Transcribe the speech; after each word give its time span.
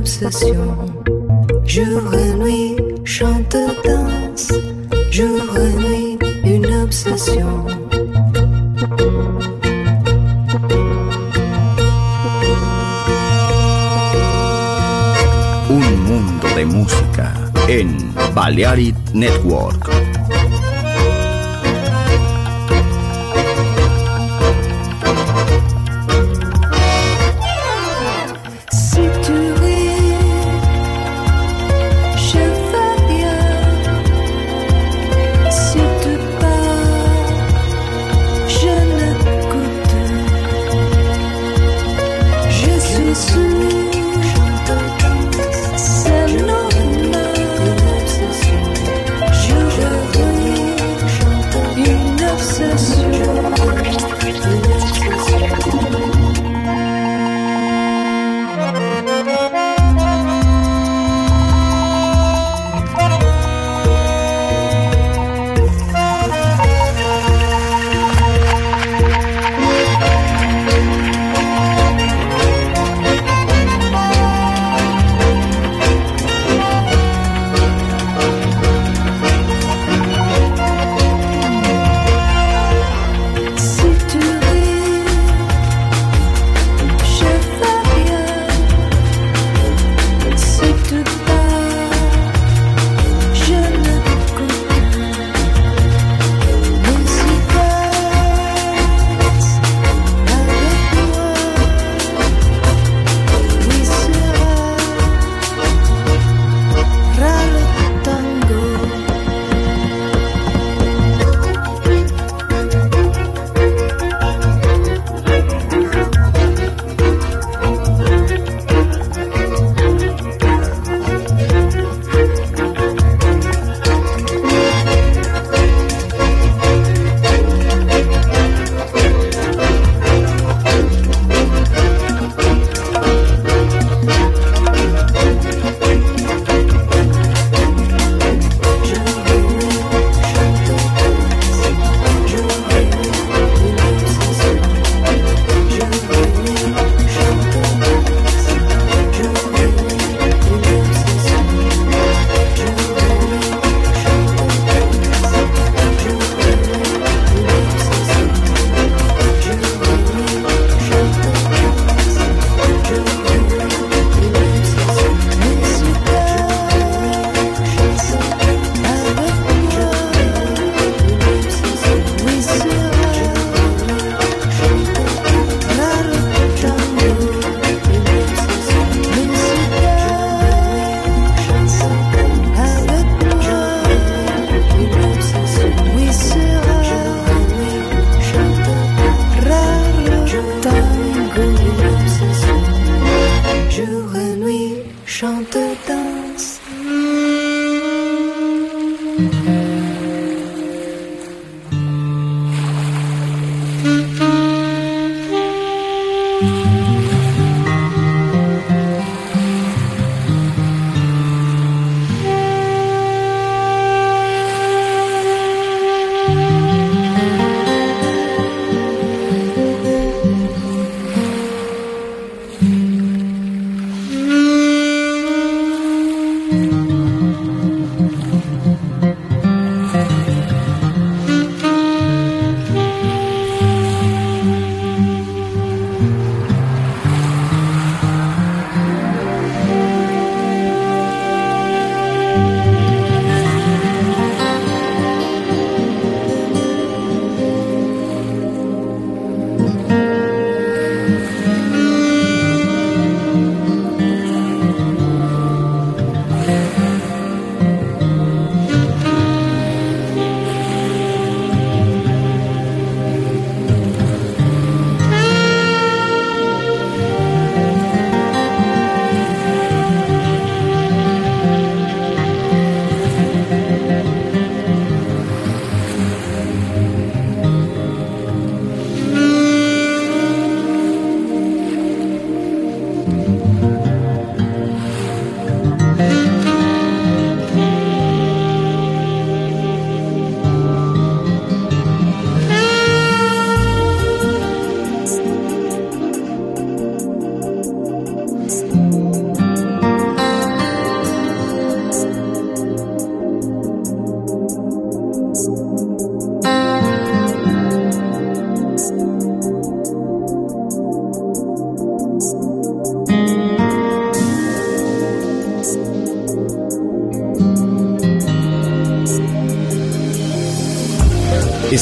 Obsession. 0.00 0.76
Jour 1.64 2.14
et 2.14 2.34
nuit, 2.34 2.76
chante, 3.04 3.56
danse. 3.84 4.52
Jour 5.10 5.56
et 5.56 5.82
nuit, 5.82 6.18
une 6.44 6.66
obsession. 6.82 7.66
Un 15.70 15.96
mundo 16.08 16.48
de 16.56 16.64
música 16.64 17.32
en 17.68 18.34
Balearic 18.34 18.96
Network. 19.14 20.09